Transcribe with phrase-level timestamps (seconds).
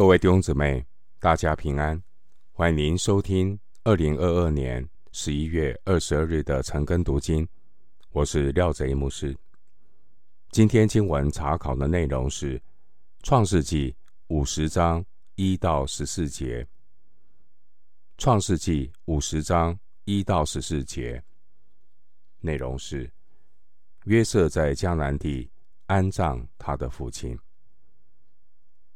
[0.00, 0.82] 各位弟兄姊妹，
[1.18, 2.02] 大家平安！
[2.52, 7.46] 欢迎您收听二零二二年十一月二十二日的晨更读经。
[8.12, 9.36] 我是廖贼牧师。
[10.52, 12.58] 今天经文查考的内容是
[13.22, 13.92] 《创世纪》
[14.28, 15.04] 五十章
[15.34, 16.64] 一到十四节。
[18.16, 21.22] 《创世纪》五十章一到十四节
[22.40, 23.12] 内容是
[24.04, 25.50] 约瑟在迦南地
[25.88, 27.38] 安葬他的父亲。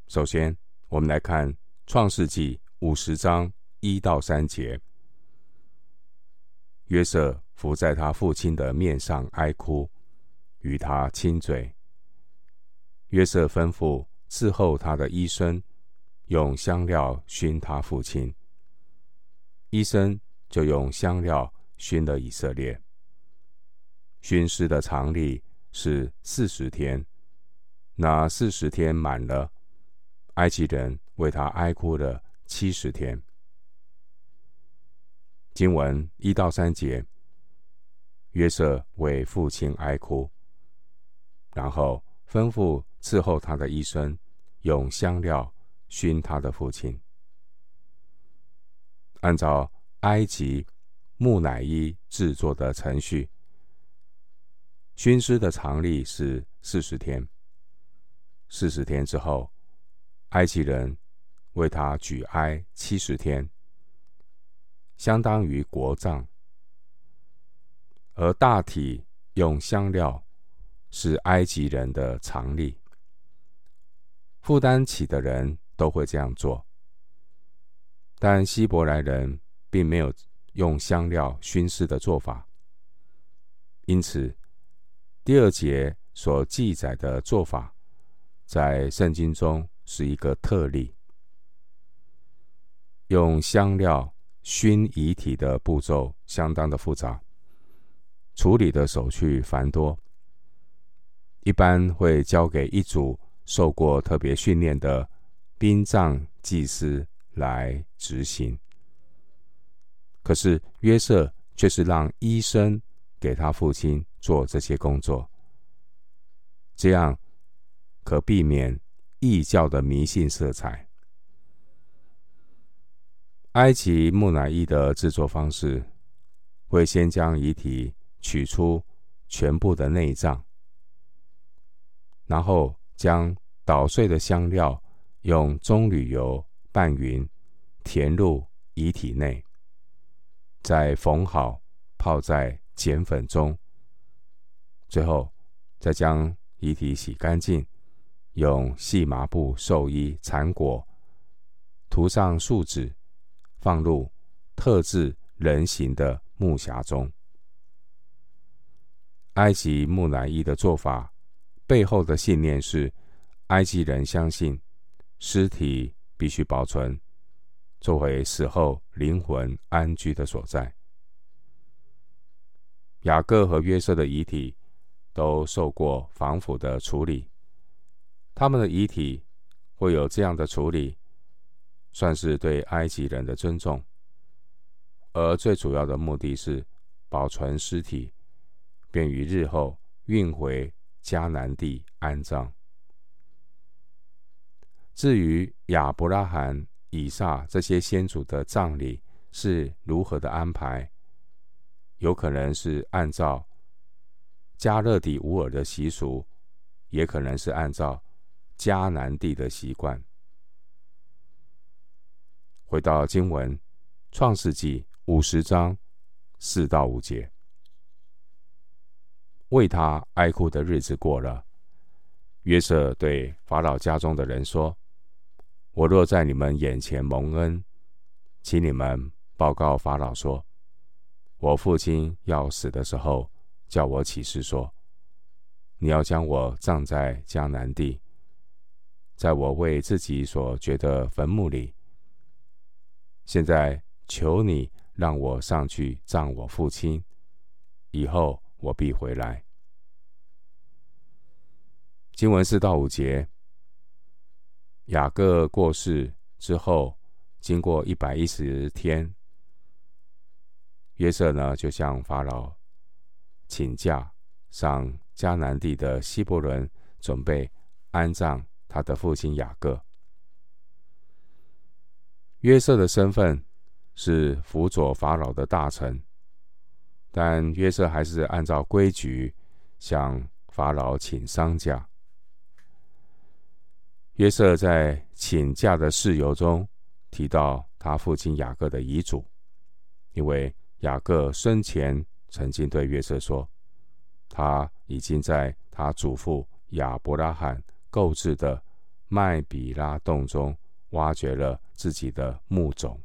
[0.08, 0.56] 首先，
[0.88, 1.52] 我们来看
[1.86, 4.80] 《创世纪》五十章一到三节。
[6.86, 9.90] 约瑟伏在他父亲的面上哀哭，
[10.60, 11.74] 与他亲嘴。
[13.08, 15.62] 约瑟吩咐伺候他的医生，
[16.26, 18.32] 用香料熏他父亲。
[19.70, 22.80] 医生就用香料熏了以色列。
[24.20, 25.42] 熏尸的常例
[25.72, 27.04] 是四十天，
[27.94, 29.50] 那四十天满了。
[30.34, 33.20] 埃及人为他哀哭了七十天。
[35.52, 37.04] 经文一到三节，
[38.32, 40.28] 约瑟为父亲哀哭，
[41.52, 44.18] 然后吩咐伺候他的医生
[44.62, 45.54] 用香料
[45.88, 47.00] 熏他的父亲。
[49.20, 50.66] 按照埃及
[51.16, 53.30] 木乃伊制作的程序，
[54.96, 57.24] 熏尸的常例是四十天。
[58.48, 59.50] 四十天之后，
[60.34, 60.96] 埃及人
[61.52, 63.48] 为他举哀七十天，
[64.96, 66.26] 相当于国葬；
[68.14, 69.04] 而大体
[69.34, 70.20] 用香料
[70.90, 72.76] 是埃及人的常例，
[74.40, 76.66] 负担起的人都会这样做。
[78.18, 79.38] 但希伯来人
[79.70, 80.12] 并没有
[80.54, 82.44] 用香料熏尸的做法，
[83.84, 84.36] 因此
[85.22, 87.72] 第二节所记载的做法，
[88.46, 89.68] 在圣经中。
[89.84, 90.94] 是一个特例，
[93.08, 97.20] 用香料熏遗体的步骤相当的复杂，
[98.34, 99.98] 处理的手续繁多，
[101.40, 105.08] 一般会交给一组受过特别训练的
[105.58, 108.58] 殡葬祭司来执行。
[110.22, 112.80] 可是约瑟却是让医生
[113.20, 115.30] 给他父亲做这些工作，
[116.74, 117.18] 这样
[118.02, 118.80] 可避免。
[119.24, 120.86] 异教的迷信色彩。
[123.52, 125.82] 埃及木乃伊的制作方式，
[126.66, 128.84] 会先将遗体取出
[129.26, 130.44] 全部的内脏，
[132.26, 133.34] 然后将
[133.64, 134.82] 捣碎的香料
[135.22, 137.26] 用棕榈油拌匀，
[137.82, 139.42] 填入遗体内，
[140.62, 141.62] 再缝好，
[141.96, 143.56] 泡在碱粉中，
[144.86, 145.32] 最后
[145.78, 147.64] 再将遗体洗干净。
[148.34, 150.86] 用细麻布寿衣缠裹，
[151.88, 152.92] 涂上树脂，
[153.58, 154.10] 放入
[154.56, 157.10] 特制人形的木匣中。
[159.34, 161.12] 埃及木乃伊的做法
[161.66, 162.92] 背后的信念是：
[163.48, 164.60] 埃及人相信
[165.18, 167.00] 尸体必须保存，
[167.80, 170.72] 作为死后灵魂安居的所在。
[173.02, 174.56] 雅各和约瑟的遗体
[175.12, 177.28] 都受过防腐的处理。
[178.34, 179.22] 他们的遗体
[179.76, 180.98] 会有这样的处理，
[181.92, 183.80] 算是对埃及人的尊重，
[185.12, 186.66] 而最主要的目的是
[187.08, 188.12] 保存尸体，
[188.90, 192.52] 便于日后运回迦南地安葬。
[194.94, 200.90] 至于亚伯拉罕、以撒这些先祖的葬礼是如何的安排，
[201.98, 203.46] 有可能是按照
[204.58, 206.26] 迦勒底乌尔的习俗，
[206.90, 208.03] 也可能是按照。
[208.58, 210.02] 迦南地的习惯。
[212.64, 213.56] 回到经文，
[214.10, 215.76] 《创世纪》五十章
[216.38, 217.30] 四到五节，
[219.50, 221.44] 为他哀哭的日子过了。
[222.42, 224.76] 约瑟对法老家中的人说
[225.72, 227.64] ：“我若在你们眼前蒙恩，
[228.42, 230.44] 请你们报告法老说，
[231.38, 233.30] 我父亲要死的时候，
[233.68, 234.74] 叫我起誓说，
[235.78, 238.00] 你要将我葬在迦南地。”
[239.24, 241.72] 在我为自己所掘的坟墓里，
[243.24, 247.02] 现在求你让我上去葬我父亲，
[247.90, 249.42] 以后我必回来。
[252.12, 253.26] 经文四到五节，
[254.88, 256.94] 雅各过世之后，
[257.40, 259.14] 经过一百一十天，
[260.96, 262.54] 约瑟呢就向法老
[263.48, 264.12] 请假，
[264.50, 267.50] 上迦南地的希伯伦准备
[267.90, 268.44] 安葬。
[268.74, 269.80] 他的父亲雅各，
[272.40, 273.40] 约瑟的身份
[273.94, 276.02] 是辅佐法老的大臣，
[277.12, 279.32] 但约瑟还是按照规矩
[279.78, 281.88] 向法老请丧假。
[284.14, 286.68] 约瑟在请假的事由中
[287.12, 289.24] 提到他父亲雅各的遗嘱，
[290.14, 293.48] 因为雅各生前曾经对约瑟说，
[294.28, 297.62] 他已经在他祖父亚伯拉罕
[297.94, 298.60] 购置的
[299.06, 300.56] 麦比拉洞中
[300.90, 303.00] 挖掘了自己的墓冢。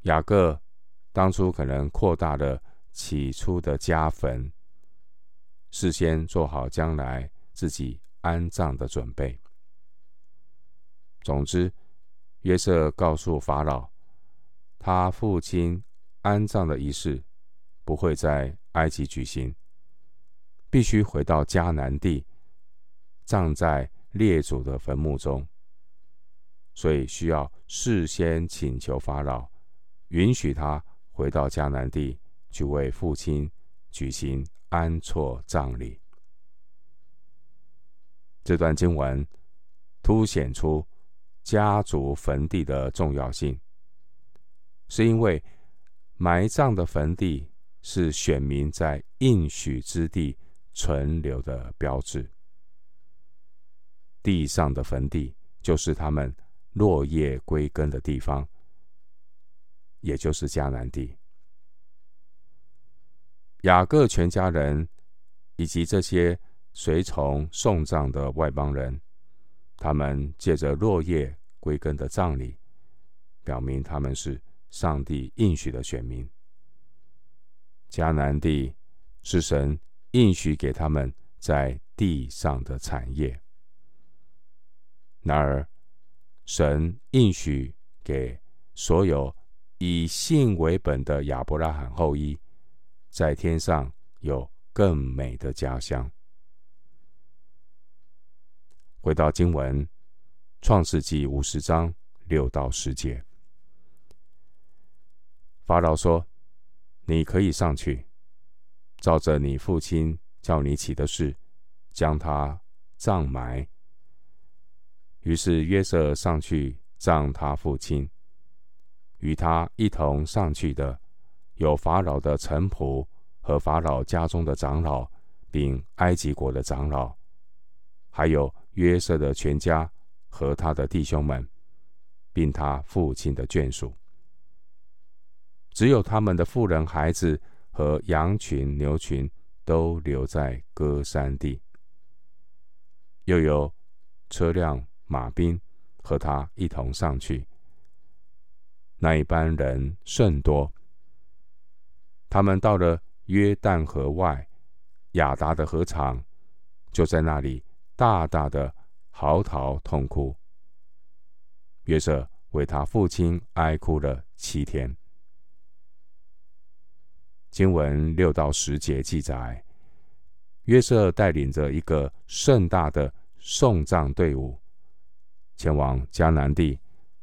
[0.00, 0.60] 雅各
[1.12, 2.60] 当初可能扩大了
[2.90, 4.50] 起初的家坟，
[5.70, 9.38] 事先做好将来自己安葬的准备。
[11.22, 11.72] 总之，
[12.40, 13.88] 约瑟告诉法老，
[14.76, 15.80] 他父亲
[16.22, 17.22] 安葬的仪式
[17.84, 19.54] 不会在埃及举行，
[20.68, 22.26] 必须回到迦南地，
[23.26, 25.46] 葬在列祖的坟墓中。
[26.72, 29.46] 所以需要事先请求法老，
[30.08, 32.18] 允许他回到迦南地
[32.48, 33.50] 去为父亲
[33.90, 36.00] 举行安错葬礼。
[38.42, 39.26] 这段经文
[40.02, 40.82] 凸显出
[41.42, 43.60] 家族坟地的重要性，
[44.88, 45.44] 是因为
[46.16, 47.46] 埋葬的坟地。
[47.88, 50.36] 是选民在应许之地
[50.72, 52.28] 存留的标志。
[54.26, 55.32] 地上的坟地
[55.62, 56.34] 就是他们
[56.72, 58.44] 落叶归根的地方，
[60.00, 61.16] 也就是迦南地。
[63.60, 64.88] 雅各全家人
[65.54, 66.36] 以及这些
[66.72, 69.00] 随从送葬的外邦人，
[69.76, 72.58] 他们借着落叶归根的葬礼，
[73.44, 76.28] 表明他们是上帝应许的选民。
[77.88, 78.74] 迦南地
[79.22, 79.78] 是神
[80.10, 83.40] 应许给他们在地上的产业。
[85.26, 85.68] 然而，
[86.44, 87.74] 神应许
[88.04, 88.38] 给
[88.76, 89.34] 所有
[89.78, 92.38] 以信为本的亚伯拉罕后裔，
[93.10, 96.08] 在天上有更美的家乡。
[99.00, 99.84] 回到经文，
[100.62, 101.92] 《创世纪》五十章
[102.26, 103.24] 六到十节，
[105.64, 106.24] 法老说。
[107.08, 108.04] 你可以上去，
[108.98, 111.36] 照着你父亲叫你起的事，
[111.92, 112.60] 将他
[112.96, 113.68] 葬埋。
[115.26, 118.08] 于是约瑟上去葬他父亲，
[119.18, 120.96] 与他一同上去的
[121.54, 123.04] 有法老的臣仆
[123.40, 125.04] 和法老家中的长老，
[125.50, 127.12] 并埃及国的长老，
[128.08, 129.90] 还有约瑟的全家
[130.28, 131.44] 和他的弟兄们，
[132.32, 133.92] 并他父亲的眷属。
[135.72, 137.40] 只有他们的妇人、孩子
[137.72, 139.28] 和羊群、牛群
[139.64, 141.60] 都留在歌山地，
[143.24, 143.74] 又有
[144.30, 145.60] 车辆、马兵
[146.02, 147.46] 和他一同上去。
[148.98, 150.72] 那一班人甚多，
[152.28, 154.48] 他们到了约旦河外
[155.12, 156.24] 亚达的河场，
[156.92, 157.62] 就在那里
[157.94, 158.74] 大大的
[159.10, 160.34] 嚎啕痛哭。
[161.84, 164.96] 约瑟为他父亲哀哭了七天。
[167.50, 169.64] 经文六到十节记载，
[170.64, 174.60] 约瑟带领着一个盛大的送葬队伍，
[175.56, 176.78] 前往迦南地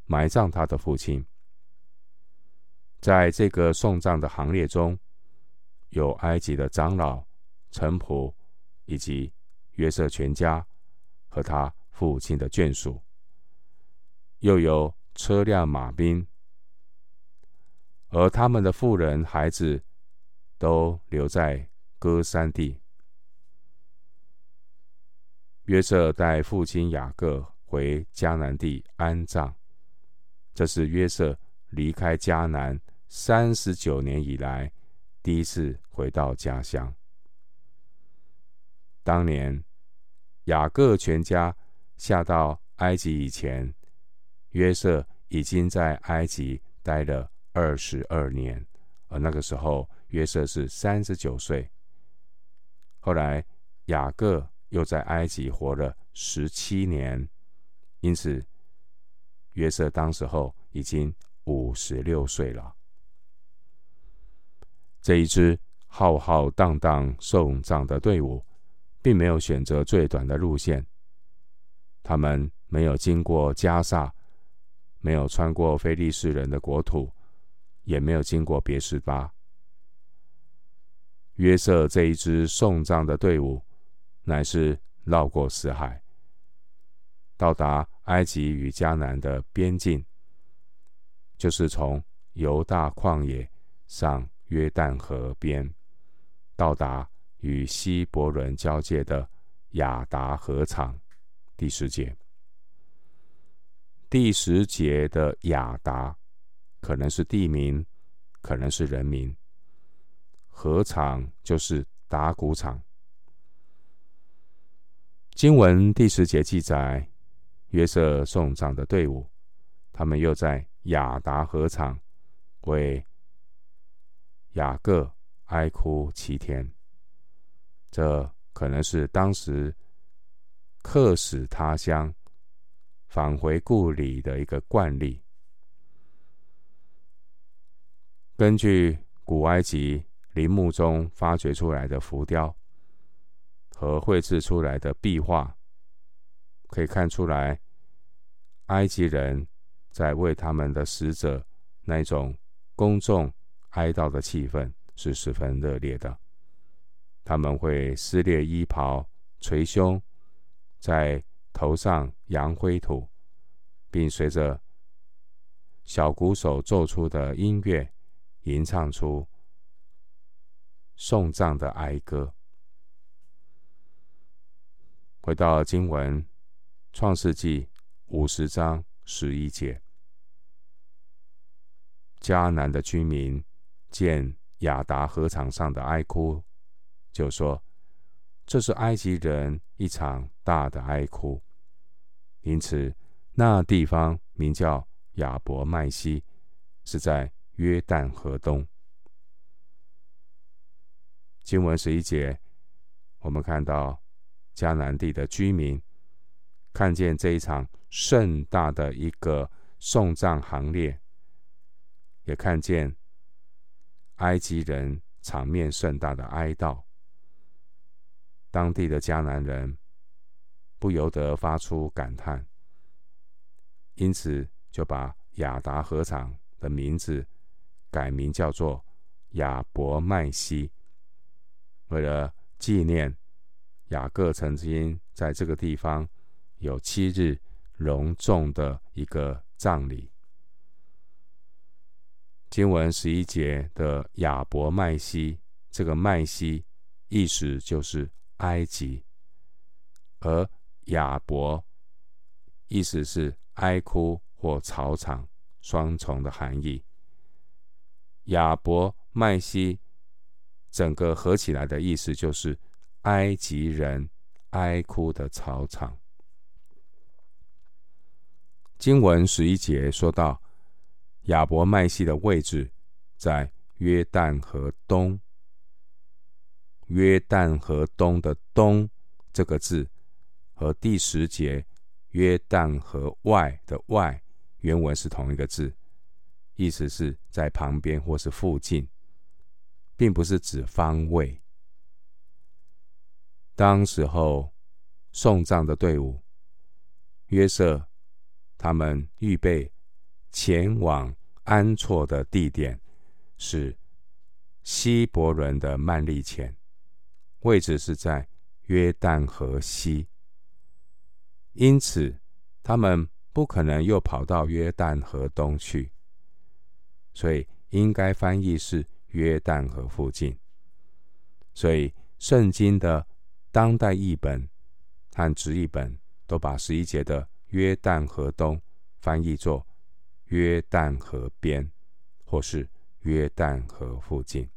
[0.06, 1.26] 埋葬他的父亲。
[3.00, 4.98] 在这个送葬的行列中，
[5.90, 7.24] 有埃及的长老、
[7.72, 8.34] 臣仆，
[8.86, 9.32] 以及
[9.74, 10.66] 约瑟全家
[11.30, 13.02] 和他父亲的眷属，
[14.40, 16.28] 又有车辆马兵，
[18.10, 19.84] 而他们的妇人孩子。
[20.60, 21.70] 都留在
[22.00, 22.80] 歌山地。
[25.64, 29.52] 约瑟带父亲雅各回迦南地安葬，
[30.54, 31.36] 这是约瑟
[31.70, 34.72] 离开迦南三十九年以来
[35.24, 36.94] 第一次回到家乡。
[39.02, 39.64] 当年
[40.44, 41.58] 雅各全家
[41.98, 43.74] 下到埃及以前，
[44.52, 48.64] 约瑟已经在埃及待了二十二年，
[49.08, 49.90] 而那个时候。
[50.10, 51.68] 约瑟是三十九岁。
[53.00, 53.44] 后来
[53.86, 57.28] 雅各又在埃及活了十七年，
[58.04, 58.46] 因此
[59.54, 61.14] 约瑟当时候已经
[61.46, 62.76] 五十六岁了。
[65.02, 65.58] 这一支
[65.88, 68.46] 浩浩荡荡送葬的队伍，
[69.02, 70.86] 并没有选择最短的路线。
[72.04, 74.14] 他们没有经过加萨，
[75.00, 77.10] 没有穿过非利士人的国土，
[77.84, 79.34] 也没有经过别是巴。
[81.36, 83.64] 约瑟这一支送葬的队伍，
[84.24, 86.03] 乃是绕过死海，
[87.36, 90.04] 到达埃及与迦南的边境，
[91.38, 93.50] 就是从犹大旷野
[93.88, 95.74] 上约旦河边，
[96.56, 97.10] 到达
[97.40, 99.28] 与希伯伦交界的
[99.72, 100.98] 亚达河场。
[101.56, 102.16] 第十节，
[104.10, 106.16] 第十节的亚达
[106.82, 107.86] 可能是地名，
[108.42, 109.36] 可能是人名。
[110.50, 112.82] 河场就是打谷场。
[115.36, 117.08] 经文第十节记载，
[117.74, 119.28] 约瑟送葬的队伍，
[119.92, 122.00] 他们又在雅达河场
[122.62, 123.04] 为
[124.52, 125.12] 雅各
[125.46, 126.68] 哀哭七天。
[127.90, 129.76] 这可能是当时
[130.84, 132.14] 客死他乡
[133.08, 135.20] 返回故里的一个惯例。
[138.38, 140.04] 根据古埃及
[140.34, 142.56] 陵墓中发掘出来的浮雕。
[143.76, 145.54] 和绘制出来的壁画，
[146.74, 147.62] 可以看出来，
[148.66, 149.48] 埃及人
[149.92, 151.46] 在为他们的死者
[151.82, 152.36] 那种
[152.76, 153.32] 公众
[153.70, 156.18] 哀悼的气氛是十分热烈的。
[157.24, 159.08] 他们会撕裂衣袍、
[159.40, 160.02] 捶胸，
[160.80, 163.08] 在头上扬灰土，
[163.92, 164.60] 并随着
[165.84, 167.88] 小鼓手奏出的音乐，
[168.46, 169.28] 吟唱出
[170.96, 172.34] 送葬的哀歌。
[175.22, 176.20] 回到经文，
[176.94, 177.62] 《创世纪》
[178.06, 179.82] 五十章十一节，
[182.22, 183.44] 迦南的居民
[183.90, 186.44] 见亚达河场上的哀哭，
[187.12, 187.64] 就说
[188.46, 191.42] ：“这是埃及人一场大的哀哭。”
[192.42, 192.96] 因此，
[193.32, 196.24] 那地方名叫亚伯麦西，
[196.86, 198.68] 是在约旦河东。
[201.42, 202.40] 经文十一节，
[203.18, 204.00] 我们看到。
[204.56, 205.82] 迦南地的居民
[206.74, 209.50] 看见这一场盛大的一个
[209.80, 211.00] 送葬行列，
[212.24, 212.96] 也看见
[214.16, 216.82] 埃及人场面盛大的哀悼，
[218.50, 219.78] 当地的迦南人
[220.80, 222.46] 不由得发出感叹，
[223.96, 227.26] 因此就把亚达河场的名字
[227.92, 228.84] 改名叫做
[229.32, 230.72] 亚伯麦西，
[231.88, 233.16] 为了纪念。
[233.90, 236.08] 雅各曾经在这个地方
[236.64, 237.40] 有七日
[237.78, 240.10] 隆重的一个葬礼。
[242.50, 245.40] 经文十一节的亚伯麦西，
[245.70, 246.66] 这个麦西
[247.10, 249.04] 意思就是埃及，
[250.20, 250.50] 而
[250.86, 251.64] 亚伯
[252.68, 255.28] 意思是哀哭或草场，
[255.62, 256.84] 双重的含义。
[258.26, 259.80] 亚伯麦西
[260.72, 262.58] 整个合起来的意思就是。
[263.04, 264.10] 埃及人
[264.52, 266.00] 哀哭的草场。
[268.78, 270.42] 经文十一节说到，
[271.24, 272.70] 亚伯麦西的位置
[273.16, 275.20] 在约旦河东。
[276.88, 278.90] 约旦河东的“东”
[279.32, 279.90] 这个字，
[280.54, 281.66] 和第十节
[282.10, 284.22] 约旦河外的“外”
[284.60, 285.74] 原文是同一个字，
[286.56, 288.88] 意思是在旁边或是附近，
[289.96, 291.42] 并不是指方位。
[293.56, 294.54] 当时候
[295.12, 296.22] 送葬的队伍，
[297.28, 297.88] 约瑟
[298.64, 299.70] 他们预备
[300.32, 302.80] 前往安措的地点
[303.36, 303.78] 是
[304.62, 306.56] 希伯伦的曼利前，
[307.42, 308.26] 位置是在
[308.68, 310.08] 约旦河西，
[311.52, 312.18] 因此
[312.64, 315.92] 他们不可能又跑到约旦河东去，
[317.14, 320.40] 所以应该翻译是约旦河附近。
[321.54, 323.06] 所以圣经的。
[323.52, 324.50] 当代译本
[325.14, 328.60] 和直译本都把十一节的约旦河东
[328.98, 329.66] 翻译作
[330.26, 331.72] 约旦河边，
[332.26, 332.68] 或是
[333.02, 334.50] 约旦河附近。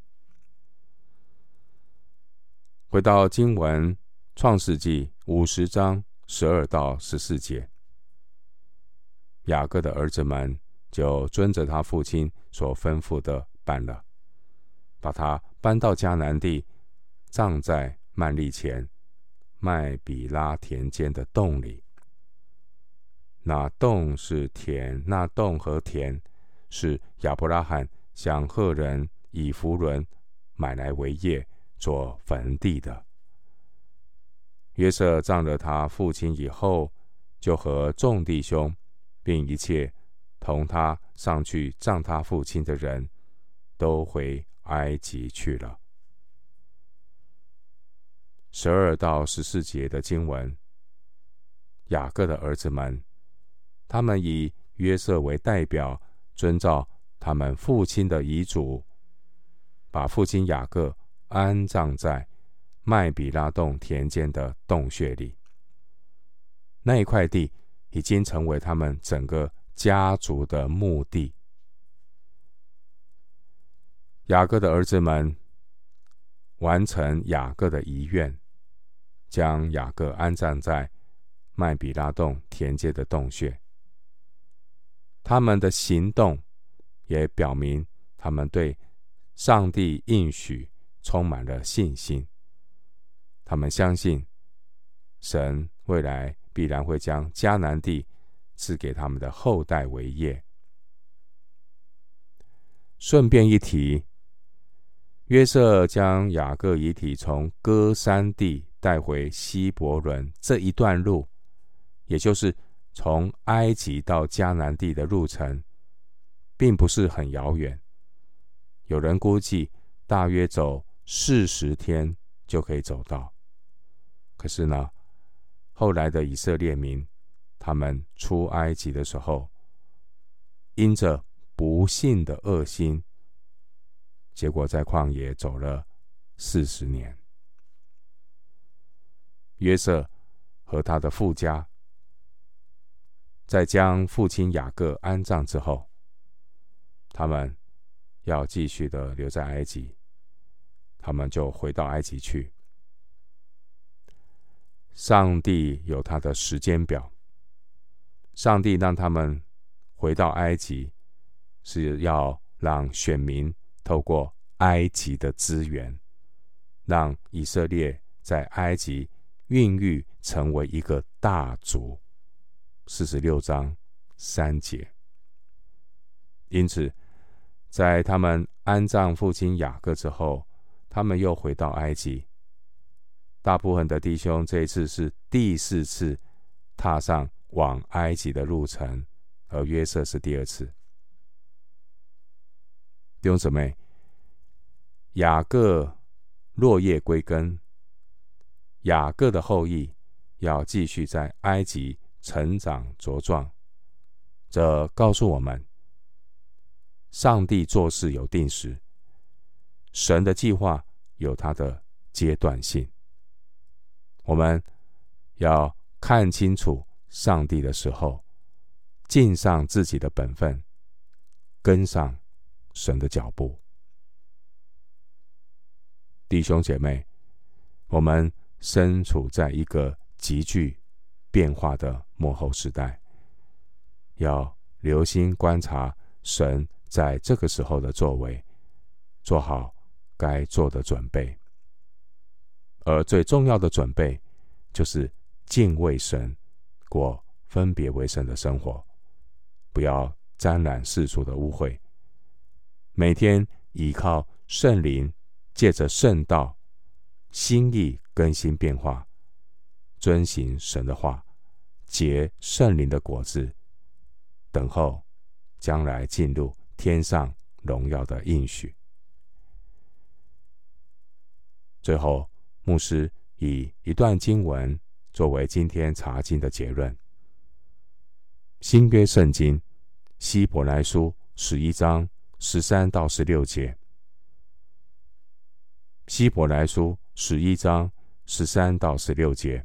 [2.88, 3.94] 回到经文
[4.34, 7.68] 创世纪五十章十二到十四节，
[9.44, 10.58] 雅各的儿子们
[10.90, 14.02] 就遵着他父亲所吩咐的办了，
[15.00, 16.64] 把他搬到迦南地，
[17.30, 17.98] 葬在。
[18.18, 18.88] 曼利前，
[19.58, 21.84] 麦比拉田间的洞里。
[23.48, 26.20] 那洞是田，那洞和田
[26.68, 30.04] 是亚伯拉罕向赫人以弗伦
[30.56, 31.46] 买来为业
[31.78, 33.06] 做坟地的。
[34.74, 36.92] 约瑟葬了他父亲以后，
[37.38, 38.74] 就和众弟兄，
[39.22, 39.94] 并一切
[40.40, 43.08] 同他上去葬他父亲的人
[43.76, 45.78] 都回埃及去了。
[48.50, 50.56] 十二到十四节的经文，
[51.90, 53.00] 雅各的儿子们，
[53.88, 56.00] 他们以约瑟为代表，
[56.34, 56.88] 遵照
[57.18, 58.84] 他们父亲的遗嘱，
[59.90, 60.96] 把父亲雅各
[61.28, 62.28] 安葬在
[62.82, 65.36] 麦比拉洞田间的洞穴里。
[66.82, 67.52] 那一块地
[67.90, 71.34] 已经成为他们整个家族的墓地。
[74.26, 75.36] 雅各的儿子们
[76.58, 78.36] 完成雅各的遗愿，
[79.28, 80.90] 将雅各安葬在
[81.54, 83.58] 麦比拉洞田间的洞穴。
[85.28, 86.40] 他们的行动
[87.06, 87.84] 也表明，
[88.16, 88.78] 他们对
[89.34, 90.70] 上帝应许
[91.02, 92.24] 充满了信心。
[93.44, 94.24] 他们相信
[95.18, 98.06] 神未来必然会将迦南地
[98.54, 100.40] 赐给他们的后代为业。
[102.96, 104.04] 顺便一提，
[105.24, 111.26] 约瑟将雅各遗体从歌山地带回希伯伦这一段路，
[112.04, 112.54] 也就是。
[112.96, 115.62] 从埃及到迦南地的路程，
[116.56, 117.78] 并不是很遥远。
[118.86, 119.70] 有人估计，
[120.06, 123.30] 大约走四十天就可以走到。
[124.38, 124.90] 可是呢，
[125.74, 127.06] 后来的以色列民，
[127.58, 129.50] 他们出埃及的时候，
[130.74, 131.22] 因着
[131.54, 133.04] 不幸的恶心，
[134.32, 135.86] 结果在旷野走了
[136.38, 137.14] 四十年。
[139.58, 140.08] 约瑟
[140.64, 141.68] 和他的父家。
[143.46, 145.88] 在将父亲雅各安葬之后，
[147.10, 147.56] 他们
[148.24, 149.94] 要继续的留在埃及，
[150.98, 152.52] 他们就回到埃及去。
[154.94, 157.12] 上帝有他的时间表，
[158.34, 159.40] 上帝让他们
[159.94, 160.90] 回到埃及，
[161.62, 165.96] 是要让选民透过埃及的资源，
[166.84, 169.08] 让以色列在埃及
[169.46, 172.00] 孕育成为一个大族。
[172.86, 173.76] 四十六章
[174.16, 174.92] 三节。
[176.48, 176.92] 因此，
[177.68, 180.46] 在他们安葬父亲雅各之后，
[180.88, 182.24] 他们又回到埃及。
[183.42, 186.18] 大部分的弟兄这一次是第四次
[186.76, 189.04] 踏上往埃及的路程，
[189.48, 190.66] 而约瑟是第二次。
[193.20, 193.76] 弟兄姊妹，
[195.14, 195.98] 雅各
[196.54, 197.58] 落叶归根，
[198.82, 199.92] 雅各的后裔
[200.38, 201.98] 要继续在埃及。
[202.26, 203.48] 成长茁壮，
[204.50, 205.64] 这告诉我们，
[207.12, 208.76] 上帝做事有定时，
[209.92, 210.84] 神的计划
[211.18, 212.90] 有它的阶段性。
[214.24, 214.60] 我们
[215.36, 218.24] 要看清楚上帝的时候，
[219.06, 220.60] 尽上自己的本分，
[221.62, 222.18] 跟上
[222.72, 223.56] 神的脚步。
[226.28, 227.06] 弟兄姐妹，
[227.86, 230.80] 我们身处在一个急剧
[231.30, 233.00] 变化的末后时代，
[234.16, 238.42] 要留心观察神在这个时候的作为，
[239.22, 239.74] 做好
[240.16, 241.36] 该做的准备。
[242.84, 244.20] 而最重要的准备，
[244.72, 245.10] 就是
[245.44, 246.34] 敬畏神，
[246.88, 248.84] 过分别为神的生活，
[249.72, 251.76] 不要沾染世俗的污秽。
[252.92, 255.12] 每天依靠圣灵，
[255.52, 256.56] 借着圣道，
[257.32, 259.06] 心意更新变化，
[259.98, 261.25] 遵行神的话。
[261.86, 263.50] 结圣灵的果子，
[264.52, 265.02] 等候
[265.58, 268.74] 将来进入天上荣耀的应许。
[271.80, 272.28] 最后，
[272.64, 274.78] 牧师以一段经文
[275.12, 276.94] 作为今天查经的结论：
[278.60, 279.60] 新约圣经
[280.18, 283.76] 希伯来书十一章十三到十六节。
[286.08, 287.90] 希伯来书十一章
[288.26, 289.64] 十三到十六节。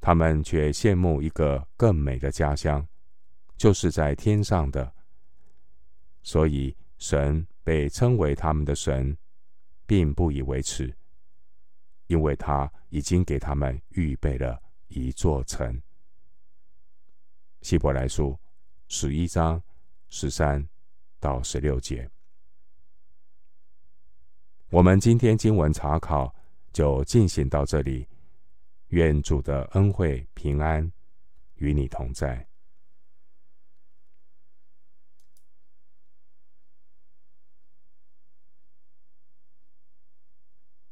[0.00, 2.86] 他们却羡慕一个更美的家乡，
[3.56, 4.94] 就是在天上的。
[6.22, 9.16] 所以神被称为他们的神，
[9.86, 10.94] 并不以为耻，
[12.06, 15.80] 因为他已经给他们预备了一座城。
[17.62, 18.38] 希伯来书
[18.88, 19.62] 十一章
[20.08, 20.66] 十三
[21.18, 22.08] 到十六节。
[24.70, 26.34] 我们今天经文查考
[26.72, 28.06] 就进行到这里。
[28.88, 30.90] 愿主的恩惠平安
[31.56, 32.48] 与你同在。